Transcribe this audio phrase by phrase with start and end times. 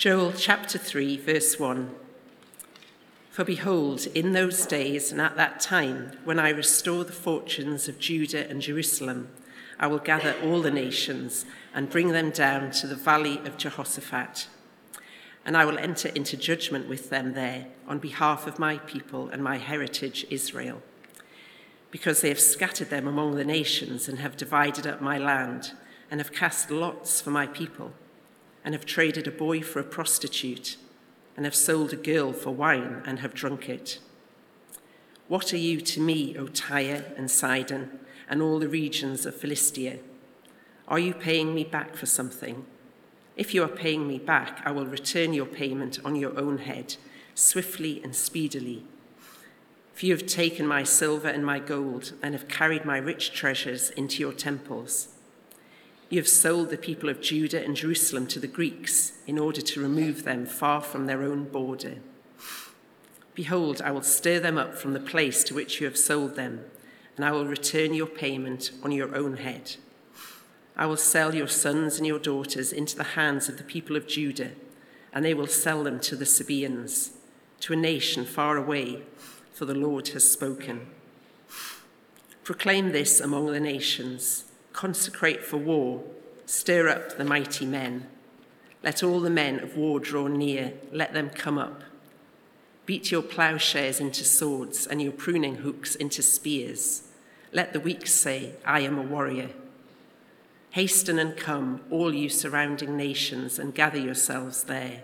[0.00, 1.94] Joel chapter 3, verse 1.
[3.30, 7.98] For behold, in those days and at that time, when I restore the fortunes of
[7.98, 9.28] Judah and Jerusalem,
[9.78, 11.44] I will gather all the nations
[11.74, 14.48] and bring them down to the valley of Jehoshaphat.
[15.44, 19.44] And I will enter into judgment with them there on behalf of my people and
[19.44, 20.80] my heritage Israel,
[21.90, 25.72] because they have scattered them among the nations and have divided up my land
[26.10, 27.92] and have cast lots for my people
[28.64, 30.76] and have traded a boy for a prostitute,
[31.36, 33.98] and have sold a girl for wine and have drunk it.
[35.28, 39.98] What are you to me, O Tyre and Sidon, and all the regions of Philistia?
[40.88, 42.66] Are you paying me back for something?
[43.36, 46.96] If you are paying me back, I will return your payment on your own head,
[47.34, 48.84] swiftly and speedily.
[49.94, 53.90] For you have taken my silver and my gold, and have carried my rich treasures
[53.90, 55.08] into your temples.
[56.10, 59.80] You have sold the people of Judah and Jerusalem to the Greeks in order to
[59.80, 61.98] remove them far from their own border.
[63.32, 66.64] Behold, I will stir them up from the place to which you have sold them,
[67.14, 69.76] and I will return your payment on your own head.
[70.76, 74.08] I will sell your sons and your daughters into the hands of the people of
[74.08, 74.50] Judah,
[75.12, 77.12] and they will sell them to the Sabaeans,
[77.60, 79.04] to a nation far away,
[79.52, 80.88] for the Lord has spoken.
[82.42, 84.49] Proclaim this among the nations
[84.80, 86.02] consecrate for war,
[86.46, 88.06] stir up the mighty men.
[88.82, 91.82] Let all the men of war draw near, let them come up.
[92.86, 97.02] Beat your ploughshares into swords and your pruning hooks into spears.
[97.52, 99.50] Let the weak say, I am a warrior.
[100.70, 105.02] Hasten and come, all you surrounding nations, and gather yourselves there.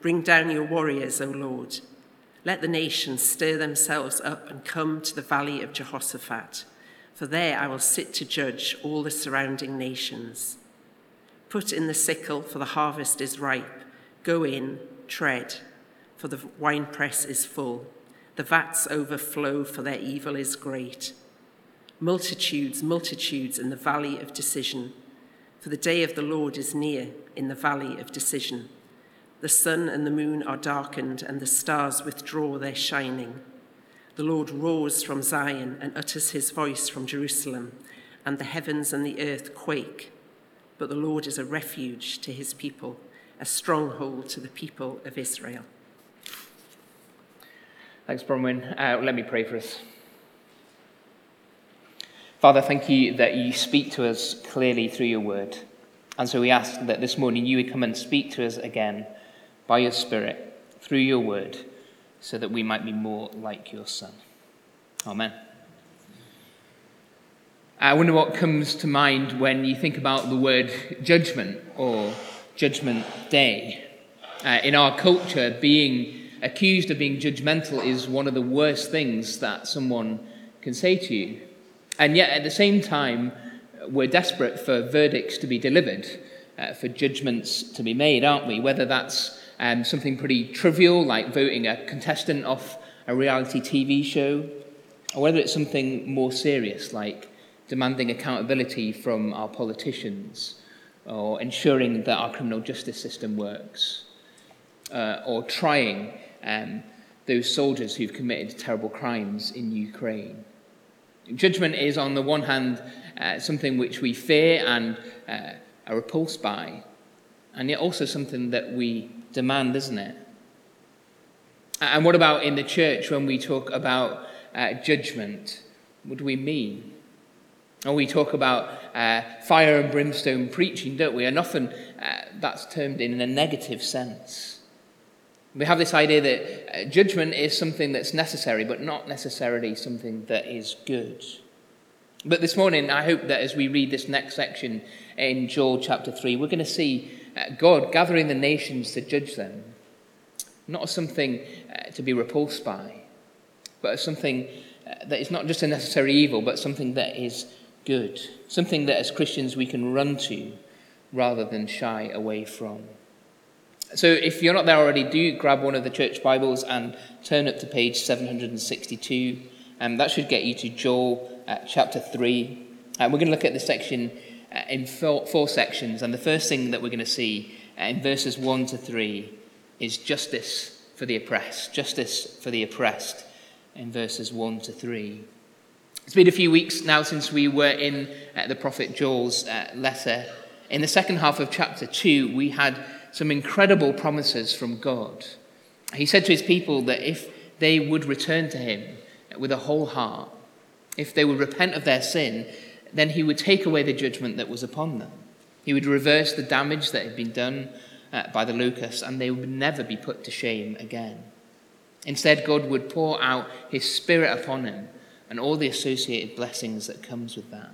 [0.00, 1.80] Bring down your warriors, O Lord.
[2.42, 6.64] Let the nations stir themselves up and come to the valley of Jehoshaphat
[7.18, 10.56] for there I will sit to judge all the surrounding nations.
[11.48, 13.82] Put in the sickle, for the harvest is ripe.
[14.22, 15.56] Go in, tread,
[16.16, 17.86] for the winepress is full.
[18.36, 21.12] The vats overflow, for their evil is great.
[21.98, 24.92] Multitudes, multitudes in the valley of decision,
[25.58, 28.68] for the day of the Lord is near in the valley of decision.
[29.40, 33.40] The sun and the moon are darkened, and the stars withdraw their shining.
[34.18, 37.70] The Lord roars from Zion and utters his voice from Jerusalem,
[38.26, 40.10] and the heavens and the earth quake.
[40.76, 42.98] But the Lord is a refuge to his people,
[43.40, 45.62] a stronghold to the people of Israel.
[48.08, 48.74] Thanks, Bronwyn.
[48.76, 49.78] Uh, let me pray for us.
[52.40, 55.58] Father, thank you that you speak to us clearly through your word.
[56.18, 59.06] And so we ask that this morning you would come and speak to us again
[59.68, 61.56] by your Spirit through your word
[62.20, 64.12] so that we might be more like your Son.
[65.06, 65.32] Amen.
[67.80, 72.12] I wonder what comes to mind when you think about the word judgment or
[72.56, 73.84] judgment day.
[74.44, 79.38] Uh, in our culture, being accused of being judgmental is one of the worst things
[79.38, 80.18] that someone
[80.60, 81.40] can say to you.
[81.98, 83.32] And yet, at the same time,
[83.88, 86.06] we're desperate for verdicts to be delivered,
[86.58, 88.60] uh, for judgments to be made, aren't we?
[88.60, 94.48] Whether that's um, something pretty trivial like voting a contestant off a reality TV show,
[95.14, 97.28] or whether it's something more serious like
[97.66, 100.60] demanding accountability from our politicians,
[101.06, 104.04] or ensuring that our criminal justice system works,
[104.92, 106.12] uh, or trying
[106.44, 106.82] um,
[107.26, 110.44] those soldiers who've committed terrible crimes in Ukraine.
[111.34, 112.82] Judgment is, on the one hand,
[113.20, 114.96] uh, something which we fear and
[115.28, 115.52] uh,
[115.86, 116.82] are repulsed by,
[117.54, 120.16] and yet also something that we demand, isn't it?
[121.80, 125.62] And what about in the church when we talk about uh, judgment?
[126.04, 126.94] What do we mean?
[127.84, 131.24] And we talk about uh, fire and brimstone preaching, don't we?
[131.24, 134.60] And often uh, that's termed in a negative sense.
[135.54, 140.24] We have this idea that uh, judgment is something that's necessary, but not necessarily something
[140.26, 141.24] that is good.
[142.24, 144.82] But this morning, I hope that as we read this next section
[145.16, 149.36] in Joel chapter 3, we're going to see uh, God gathering the nations to judge
[149.36, 149.62] them,
[150.66, 151.40] not as something
[151.72, 153.02] uh, to be repulsed by,
[153.80, 154.48] but as something
[154.86, 157.46] uh, that is not just a necessary evil, but something that is
[157.84, 160.52] good, something that as Christians we can run to
[161.12, 162.82] rather than shy away from.
[163.94, 167.48] So if you're not there already, do grab one of the church Bibles and turn
[167.48, 169.40] up to page 762.
[169.80, 172.66] Um, that should get you to Joel uh, chapter 3.
[173.00, 174.10] Uh, we're going to look at the section
[174.52, 176.02] uh, in four, four, sections.
[176.02, 179.32] And the first thing that we're going to see uh, in verses 1 to 3
[179.80, 181.72] is justice for the oppressed.
[181.72, 183.24] Justice for the oppressed
[183.74, 185.24] in verses 1 to 3.
[186.04, 189.70] It's been a few weeks now since we were in uh, the prophet Joel's uh,
[189.74, 190.24] letter.
[190.70, 195.26] In the second half of chapter 2, we had some incredible promises from God.
[195.94, 198.96] He said to his people that if they would return to him
[199.38, 200.30] with a whole heart,
[200.96, 202.46] if they would repent of their sin,
[202.92, 205.10] then he would take away the judgment that was upon them.
[205.64, 207.68] He would reverse the damage that had been done
[208.12, 211.22] uh, by the locusts, and they would never be put to shame again.
[212.06, 214.88] Instead, God would pour out his spirit upon him
[215.28, 217.70] and all the associated blessings that comes with that.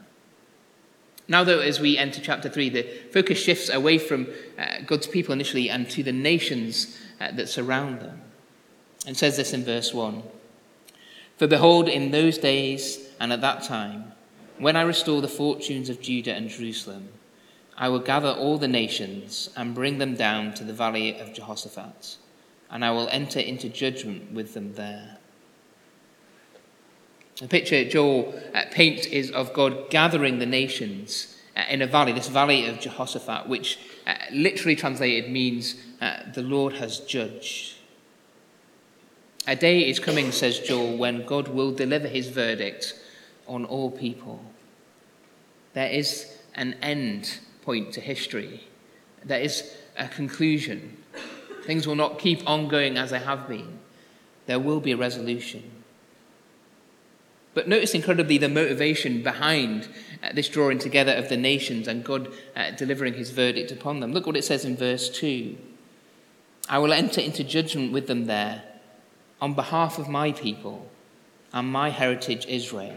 [1.28, 2.82] Now, though, as we enter chapter 3, the
[3.12, 4.26] focus shifts away from
[4.58, 8.20] uh, God's people initially and to the nations uh, that surround them.
[9.06, 10.22] And says this in verse 1
[11.38, 14.13] For behold, in those days and at that time,
[14.58, 17.08] when I restore the fortunes of Judah and Jerusalem,
[17.76, 22.16] I will gather all the nations and bring them down to the valley of Jehoshaphat,
[22.70, 25.18] and I will enter into judgment with them there.
[27.40, 32.12] The picture Joel uh, paints is of God gathering the nations uh, in a valley,
[32.12, 35.76] this valley of Jehoshaphat, which uh, literally translated means
[36.34, 37.76] the Lord has judged.
[39.46, 42.94] A day is coming, says Joel, when God will deliver his verdict
[43.46, 44.42] on all people.
[45.72, 48.64] There is an end point to history,
[49.24, 50.98] there is a conclusion.
[51.64, 53.78] Things will not keep on going as they have been.
[54.44, 55.62] There will be a resolution.
[57.54, 59.88] But notice incredibly the motivation behind
[60.22, 64.12] uh, this drawing together of the nations and God uh, delivering his verdict upon them.
[64.12, 65.56] Look what it says in verse 2
[66.68, 68.64] I will enter into judgment with them there
[69.40, 70.90] on behalf of my people
[71.52, 72.96] and my heritage Israel,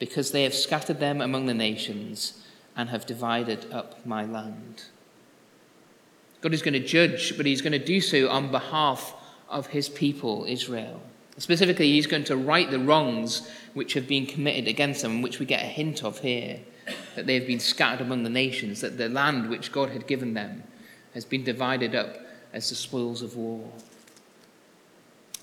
[0.00, 2.42] because they have scattered them among the nations
[2.76, 4.84] and have divided up my land.
[6.40, 9.14] God is going to judge, but he's going to do so on behalf
[9.48, 11.02] of his people, Israel.
[11.36, 15.46] Specifically, he's going to right the wrongs which have been committed against them, which we
[15.46, 16.60] get a hint of here
[17.14, 20.34] that they have been scattered among the nations, that the land which God had given
[20.34, 20.64] them
[21.14, 22.16] has been divided up
[22.52, 23.70] as the spoils of war.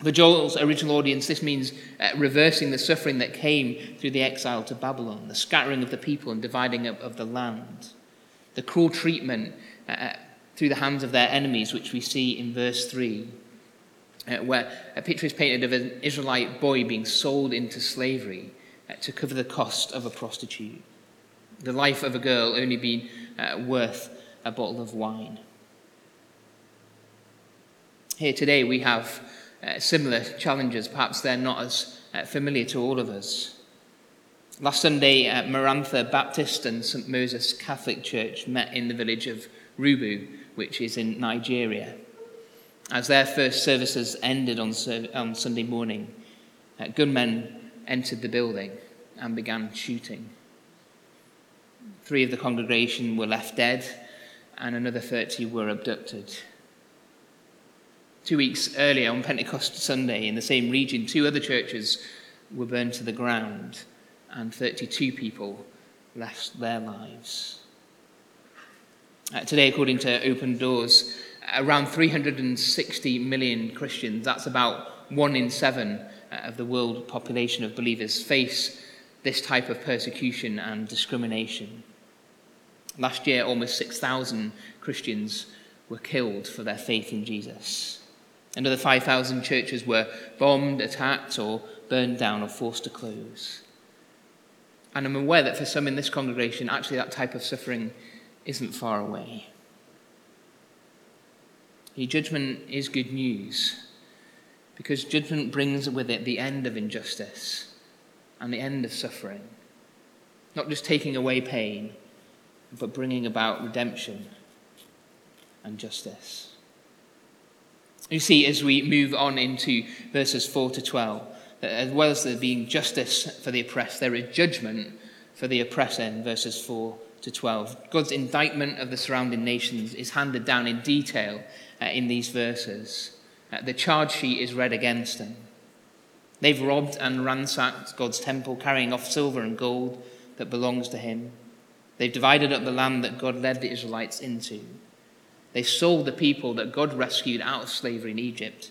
[0.04, 4.64] For Joel's original audience, this means uh, reversing the suffering that came through the exile
[4.66, 7.90] to Babylon, the scattering of the people and dividing up of the land,
[8.54, 9.56] the cruel treatment
[9.90, 10.14] uh,
[10.56, 13.28] through the hands of their enemies, which we see in verse 3
[14.28, 18.52] uh, where a picture is painted of an Israelite boy being sold into slavery
[18.90, 20.82] uh, to cover the cost of a prostitute.
[21.60, 23.08] The life of a girl only being
[23.40, 24.10] uh, worth
[24.46, 25.40] a bottle of wine.
[28.18, 29.22] Here today we have
[29.64, 30.88] uh, similar challenges.
[30.88, 33.60] Perhaps they're not as uh, familiar to all of us.
[34.60, 37.08] Last Sunday, uh, Maranatha Baptist and St.
[37.08, 41.96] Moses Catholic Church met in the village of Rubu, which is in Nigeria.
[42.92, 44.74] As their first services ended on,
[45.14, 46.14] on Sunday morning,
[46.80, 48.72] uh, gunmen entered the building
[49.20, 50.30] and began shooting.
[52.04, 53.86] Three of the congregation were left dead,
[54.58, 56.36] and another 30 were abducted.
[58.28, 62.04] Two weeks earlier, on Pentecost Sunday, in the same region, two other churches
[62.54, 63.84] were burned to the ground,
[64.30, 65.66] and 32 people
[66.14, 67.62] left their lives.
[69.34, 71.18] Uh, today, according to Open Doors,
[71.56, 77.78] around 360 million Christians, that's about one in seven uh, of the world population of
[77.78, 78.84] believers, face
[79.24, 81.82] this type of persecution and discrimination.
[83.00, 84.52] Last year, almost 6,000
[84.82, 85.46] Christians
[85.88, 88.02] were killed for their faith in Jesus.
[88.58, 90.08] Another 5,000 churches were
[90.40, 93.62] bombed, attacked, or burned down or forced to close.
[94.96, 97.94] And I'm aware that for some in this congregation, actually, that type of suffering
[98.46, 99.50] isn't far away.
[101.94, 103.76] The judgment is good news
[104.76, 107.76] because judgment brings with it the end of injustice
[108.40, 109.42] and the end of suffering.
[110.56, 111.94] Not just taking away pain,
[112.72, 114.30] but bringing about redemption
[115.64, 116.47] and justice.
[118.10, 121.28] You see, as we move on into verses 4 to 12,
[121.62, 124.98] as well as there being justice for the oppressed, there is judgment
[125.34, 127.90] for the oppressor in verses 4 to 12.
[127.90, 131.44] God's indictment of the surrounding nations is handed down in detail
[131.82, 133.18] uh, in these verses.
[133.52, 135.36] Uh, the charge sheet is read against them.
[136.40, 140.04] They've robbed and ransacked God's temple, carrying off silver and gold
[140.38, 141.32] that belongs to Him.
[141.98, 144.62] They've divided up the land that God led the Israelites into.
[145.58, 148.70] They sold the people that God rescued out of slavery in Egypt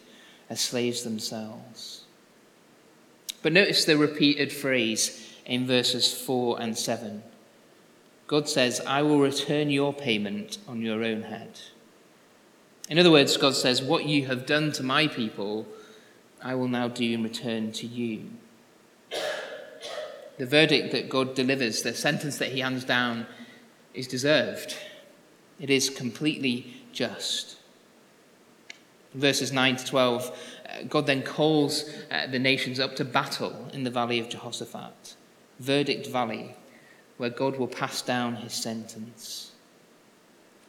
[0.48, 2.04] as slaves themselves.
[3.42, 7.24] But notice the repeated phrase in verses 4 and 7.
[8.28, 11.58] God says, I will return your payment on your own head.
[12.88, 15.66] In other words, God says, What you have done to my people,
[16.40, 18.30] I will now do in return to you.
[20.38, 23.26] The verdict that God delivers, the sentence that he hands down,
[23.92, 24.76] is deserved.
[25.58, 27.56] It is completely just.
[29.14, 33.84] Verses 9 to 12, uh, God then calls uh, the nations up to battle in
[33.84, 35.14] the valley of Jehoshaphat,
[35.58, 36.54] verdict valley,
[37.16, 39.52] where God will pass down his sentence.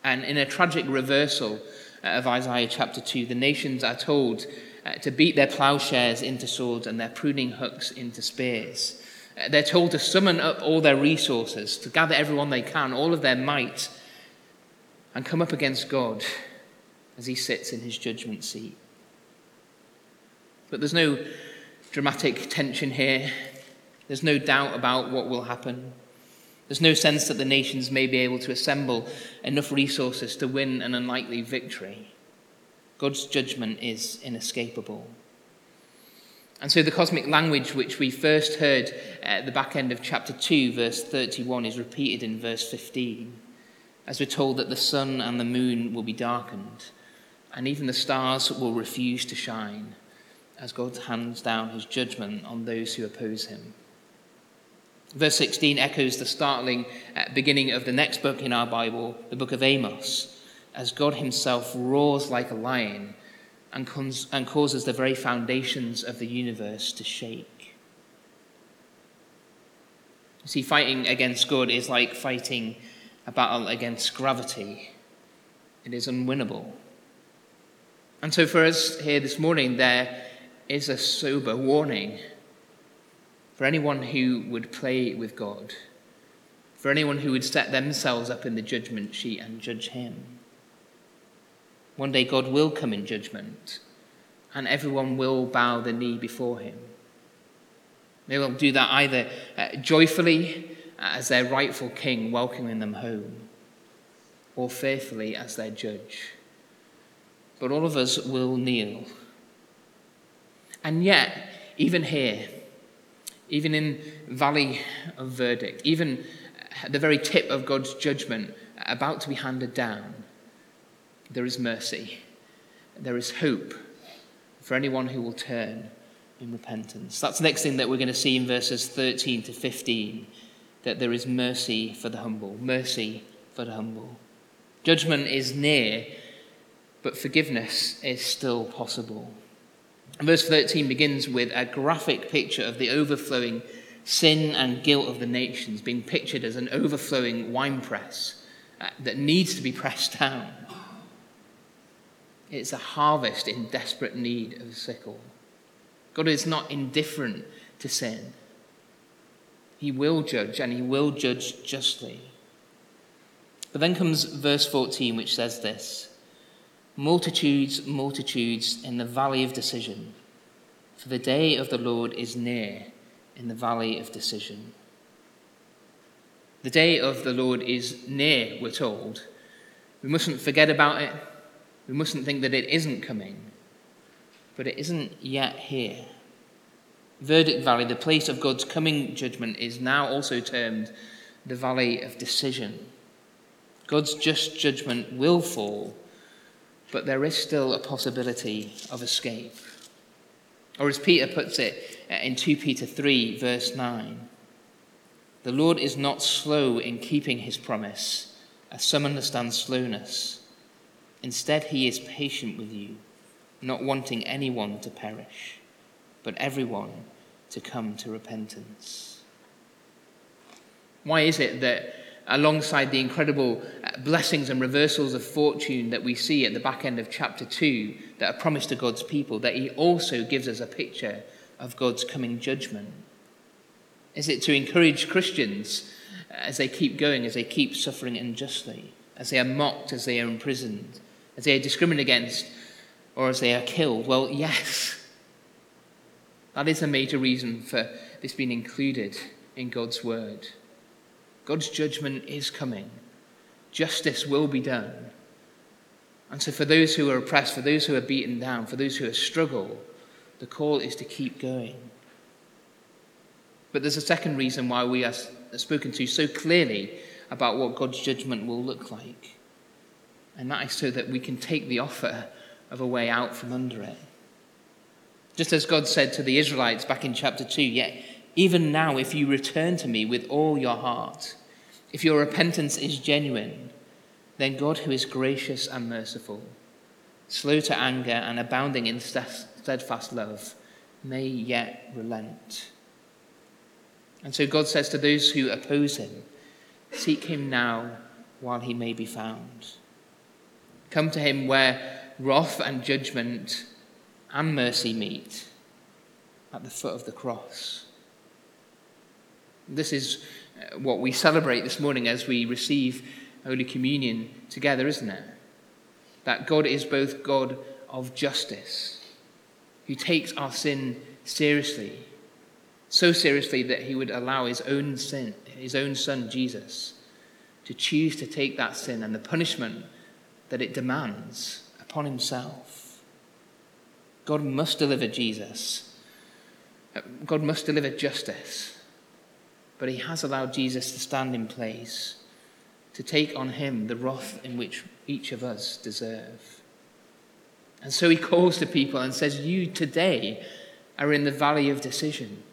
[0.03, 1.59] And in a tragic reversal
[2.03, 4.45] uh, of Isaiah chapter 2, the nations are told
[5.01, 9.01] to beat their plowshares into swords and their pruning hooks into spears.
[9.49, 13.21] They're told to summon up all their resources, to gather everyone they can, all of
[13.21, 13.89] their might,
[15.17, 16.23] and come up against God
[17.17, 18.77] as he sits in his judgment seat.
[20.69, 21.17] But there's no
[21.91, 23.31] dramatic tension here.
[24.07, 25.93] There's no doubt about what will happen.
[26.67, 29.07] There's no sense that the nations may be able to assemble
[29.43, 32.13] enough resources to win an unlikely victory.
[32.99, 35.07] God's judgment is inescapable.
[36.61, 38.93] And so the cosmic language which we first heard
[39.23, 43.33] at the back end of chapter 2, verse 31, is repeated in verse 15,
[44.07, 46.85] as we're told that the sun and the moon will be darkened,
[47.53, 49.95] and even the stars will refuse to shine,
[50.57, 53.73] as God hands down his judgment on those who oppose him.
[55.13, 56.85] Verse 16 echoes the startling
[57.15, 60.41] uh, beginning of the next book in our Bible, the book of Amos,
[60.73, 63.13] as God himself roars like a lion
[63.73, 67.75] and, cons- and causes the very foundations of the universe to shake.
[70.43, 72.75] You see, fighting against God is like fighting
[73.27, 74.91] a battle against gravity,
[75.83, 76.71] it is unwinnable.
[78.21, 80.23] And so, for us here this morning, there
[80.69, 82.19] is a sober warning
[83.53, 85.73] for anyone who would play with God,
[86.77, 90.39] for anyone who would set themselves up in the judgment sheet and judge Him.
[91.97, 93.79] One day God will come in judgment,
[94.53, 96.77] and everyone will bow the knee before Him.
[98.27, 103.49] They will do that either uh, joyfully as their rightful king welcoming them home,
[104.55, 106.31] or fearfully as their judge.
[107.59, 109.05] But all of us will kneel.
[110.83, 112.47] And yet, even here,
[113.49, 114.81] even in valley
[115.17, 116.25] of verdict, even
[116.83, 118.53] at the very tip of God's judgment
[118.85, 120.23] about to be handed down,
[121.29, 122.19] there is mercy.
[122.97, 123.73] There is hope
[124.61, 125.89] for anyone who will turn
[126.39, 127.19] in repentance.
[127.19, 130.27] That's the next thing that we're going to see in verses 13 to 15
[130.87, 132.55] that there is mercy for the humble.
[132.61, 133.21] Mercy
[133.53, 134.15] for the humble.
[134.83, 136.07] Judgment is near,
[137.03, 139.29] but forgiveness is still possible.
[140.21, 143.61] Verse 13 begins with a graphic picture of the overflowing
[144.05, 148.41] sin and guilt of the nations being pictured as an overflowing winepress
[148.79, 150.49] uh, that needs to be pressed down.
[152.49, 155.19] It's a harvest in desperate need of a sickle.
[156.13, 157.43] God is not indifferent
[157.79, 158.31] to sin.
[159.77, 162.21] He will judge, and he will judge justly.
[163.71, 166.09] But then comes verse 14, which says this
[166.95, 170.13] Multitudes, multitudes in the valley of decision,
[170.97, 172.87] for the day of the Lord is near
[173.35, 174.73] in the valley of decision.
[176.63, 179.27] The day of the Lord is near, we're told.
[180.01, 181.13] We mustn't forget about it.
[181.87, 183.51] We mustn't think that it isn't coming.
[184.55, 186.03] But it isn't yet here.
[187.21, 190.91] Verdict Valley, the place of God's coming judgment, is now also termed
[191.45, 192.85] the valley of decision.
[193.87, 195.95] God's just judgment will fall
[196.91, 199.55] but there is still a possibility of escape.
[200.79, 204.29] Or as Peter puts it uh, in 2 Peter 3, verse 9,
[205.43, 208.37] the Lord is not slow in keeping his promise,
[208.71, 210.41] as some understand slowness.
[211.23, 212.97] Instead, he is patient with you,
[213.61, 215.56] not wanting anyone to perish,
[216.27, 216.91] but everyone
[217.49, 219.21] to come to repentance.
[221.05, 221.95] Why is it that
[222.27, 226.83] alongside the incredible uh, blessings and reversals of fortune that we see at the back
[226.83, 230.59] end of chapter 2 that are promised to God's people, that he also gives us
[230.59, 231.23] a picture
[231.59, 232.89] of God's coming judgment?
[234.13, 235.89] Is it to encourage Christians
[236.29, 240.19] as they keep going, as they keep suffering unjustly, as they are mocked, as they
[240.19, 240.99] are imprisoned,
[241.37, 242.47] as they are discriminated against,
[243.15, 244.07] or as they are killed?
[244.07, 244.95] Well, yes.
[246.57, 247.87] That is a major reason for
[248.19, 249.15] this being included
[249.55, 250.47] in God's word.
[251.45, 252.89] God's judgment is coming.
[253.71, 255.11] Justice will be done.
[256.31, 258.97] And so, for those who are oppressed, for those who are beaten down, for those
[258.97, 259.77] who struggle,
[260.39, 261.75] the call is to keep going.
[263.71, 265.13] But there's a second reason why we are
[265.57, 266.97] spoken to so clearly
[267.29, 269.37] about what God's judgment will look like.
[270.35, 272.25] And that is so that we can take the offer
[272.71, 274.06] of a way out from under it.
[275.37, 277.93] Just as God said to the Israelites back in chapter 2, yet
[278.35, 281.35] even now, if you return to me with all your heart,
[281.93, 283.71] if your repentance is genuine,
[284.37, 286.41] then God, who is gracious and merciful,
[287.27, 290.55] slow to anger and abounding in steadfast love,
[291.03, 292.71] may yet relent.
[294.23, 296.23] And so God says to those who oppose him,
[296.91, 297.97] Seek him now
[298.41, 299.73] while he may be found.
[300.89, 303.65] Come to him where wrath and judgment
[304.37, 305.45] and mercy meet
[306.53, 307.87] at the foot of the cross.
[309.67, 310.23] This is
[310.61, 313.03] uh, what we celebrate this morning as we receive
[313.43, 315.23] Holy Communion together, isn't it?
[316.25, 317.57] That God is both God
[317.89, 319.03] of justice,
[319.87, 321.97] who takes our sin seriously,
[322.89, 326.93] so seriously that he would allow his own sin, his own son Jesus,
[327.65, 329.83] to choose to take that sin and the punishment
[330.49, 332.86] that it demands upon himself.
[334.27, 335.95] God must deliver Jesus.
[337.25, 338.77] God must deliver justice.
[339.79, 342.15] But he has allowed Jesus to stand in place
[342.93, 346.61] to take on him the wrath in which each of us deserve.
[347.81, 350.43] And so he calls to people and says, You today
[350.99, 352.43] are in the valley of decision.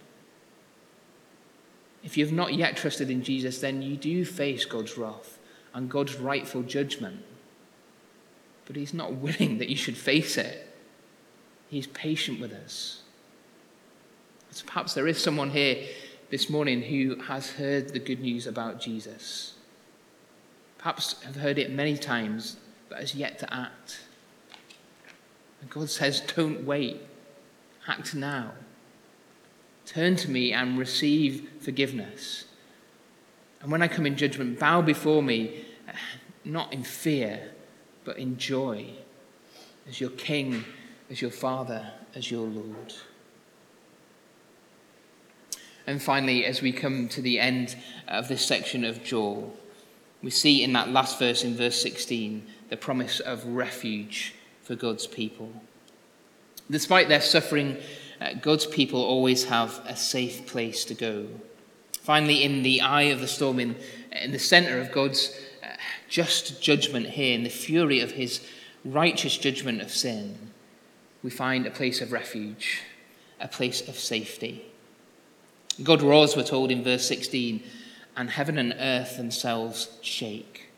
[2.05, 5.39] If you have not yet trusted in Jesus, then you do face God's wrath
[5.73, 7.25] and God's rightful judgment.
[8.67, 10.74] But he's not willing that you should face it.
[11.75, 13.03] He's patient with us.
[14.51, 15.85] So perhaps there is someone here
[16.31, 19.55] this morning who has heard the good news about Jesus
[20.85, 22.59] perhaps have heard it many times,
[22.91, 24.01] but has yet to act.
[25.63, 27.01] And God says, Don't wait,
[27.89, 28.53] act now.
[29.87, 32.45] Turn to me and receive forgiveness.
[33.63, 35.65] And when I come in judgment, bow before me,
[36.45, 37.53] not in fear,
[38.05, 38.91] but in joy,
[39.89, 40.67] as your King,
[41.11, 42.95] as your Father, as your Lord.
[45.87, 47.77] And finally, as we come to the end
[48.09, 49.55] of this section of Joel,
[50.23, 55.07] we see in that last verse, in verse 16, the promise of refuge for God's
[55.07, 55.53] people.
[56.71, 57.77] Despite their suffering,
[58.21, 61.27] uh, God's people always have a safe place to go.
[62.01, 63.77] Finally, in the eye of the storm, in,
[64.13, 65.67] in the center of God's uh,
[66.09, 68.41] just judgment here, in the fury of his
[68.85, 70.39] righteous judgment of sin,
[71.25, 72.83] we find a place of refuge,
[73.41, 74.63] a place of safety.
[75.83, 77.63] God roars, we're told in verse 16,
[78.15, 80.69] and heaven and earth themselves shake.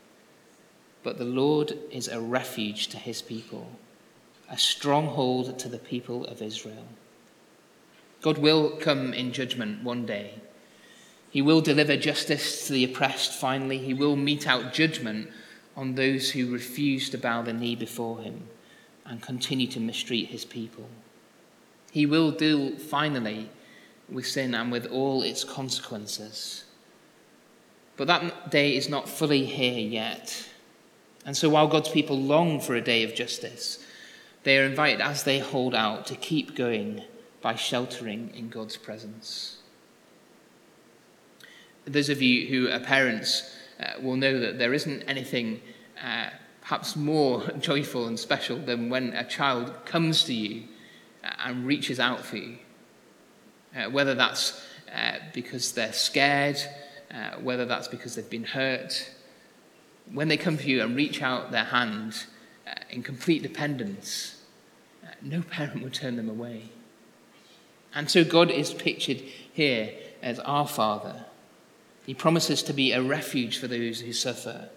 [1.03, 3.69] But the Lord is a refuge to his people,
[4.49, 6.87] a stronghold to the people of Israel.
[8.21, 10.35] God will come in judgment one day.
[11.29, 13.79] He will deliver justice to the oppressed finally.
[13.79, 15.29] He will mete out judgment
[15.75, 18.47] on those who refuse to bow the knee before him
[19.07, 20.87] and continue to mistreat his people.
[21.91, 23.49] He will deal finally
[24.09, 26.65] with sin and with all its consequences.
[27.95, 30.47] But that day is not fully here yet.
[31.25, 33.83] And so while God's people long for a day of justice,
[34.43, 37.03] they are invited as they hold out to keep going
[37.41, 39.57] by sheltering in God's presence.
[41.85, 45.61] Those of you who are parents uh, will know that there isn't anything
[46.01, 46.29] uh,
[46.67, 50.63] perhaps more joyful and special than when a child comes to you
[51.23, 52.57] uh, and reaches out for you.
[53.75, 54.61] Uh, whether that's
[54.93, 56.59] uh, because they're scared
[57.11, 59.09] uh, whether that's because they've been hurt,
[60.11, 62.25] when they come to you and reach out their hand
[62.67, 64.41] uh, in complete dependence,
[65.03, 66.63] uh, no parent would turn them away.
[67.95, 69.17] And so God is pictured
[69.53, 71.25] here as our Father.
[72.05, 74.69] He promises to be a refuge for those who suffer,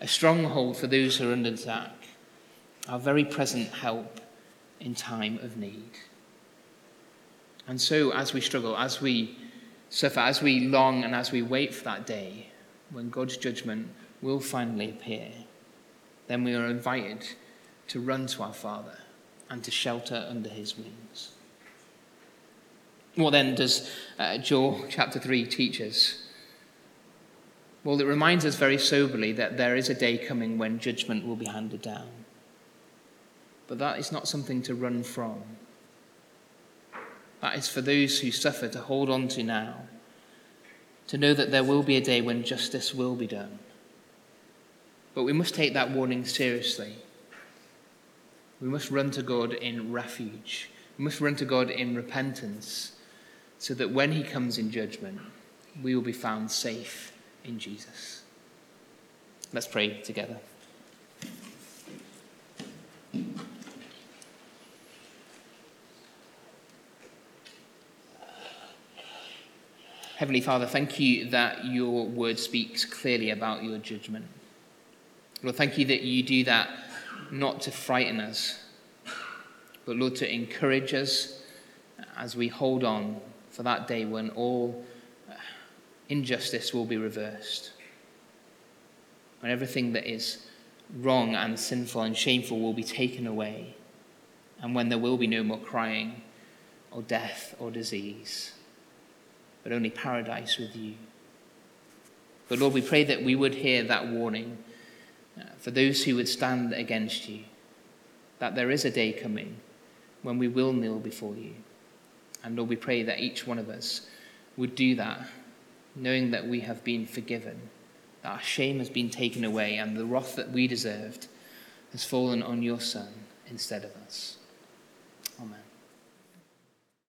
[0.00, 1.92] a stronghold for those who are under attack,
[2.88, 4.20] our very present help
[4.80, 5.90] in time of need.
[7.66, 9.36] And so, as we struggle, as we
[9.90, 12.48] suffer as we long and as we wait for that day
[12.90, 13.88] when God's judgment
[14.22, 15.30] will finally appear,
[16.26, 17.26] then we are invited
[17.88, 18.98] to run to our Father
[19.50, 21.32] and to shelter under his wings.
[23.14, 26.27] What then does uh, Joel chapter 3 teach us?
[27.84, 31.36] Well, it reminds us very soberly that there is a day coming when judgment will
[31.36, 32.08] be handed down.
[33.66, 35.42] But that is not something to run from.
[37.40, 39.82] That is for those who suffer to hold on to now,
[41.06, 43.58] to know that there will be a day when justice will be done.
[45.14, 46.96] But we must take that warning seriously.
[48.60, 50.70] We must run to God in refuge.
[50.96, 52.92] We must run to God in repentance
[53.58, 55.20] so that when he comes in judgment,
[55.80, 57.12] we will be found safe
[57.48, 58.22] in Jesus.
[59.52, 60.36] Let's pray together.
[70.16, 74.26] Heavenly Father, thank you that your word speaks clearly about your judgment.
[75.42, 76.68] Lord, thank you that you do that
[77.30, 78.58] not to frighten us,
[79.86, 81.40] but Lord, to encourage us
[82.16, 84.84] as we hold on for that day when all
[86.08, 87.72] injustice will be reversed,
[89.40, 90.46] when everything that is
[90.96, 93.74] wrong and sinful and shameful will be taken away,
[94.60, 96.22] and when there will be no more crying
[96.90, 98.52] or death or disease,
[99.62, 100.94] but only paradise with you.
[102.48, 104.58] But Lord, we pray that we would hear that warning
[105.38, 107.44] uh, for those who would stand against you,
[108.38, 109.56] that there is a day coming
[110.22, 111.52] when we will kneel before you.
[112.42, 114.06] And Lord, we pray that each one of us
[114.56, 115.28] would do that,
[115.94, 117.70] knowing that we have been forgiven,
[118.22, 121.28] that our shame has been taken away, and the wrath that we deserved
[121.92, 123.12] has fallen on your Son
[123.48, 124.37] instead of us.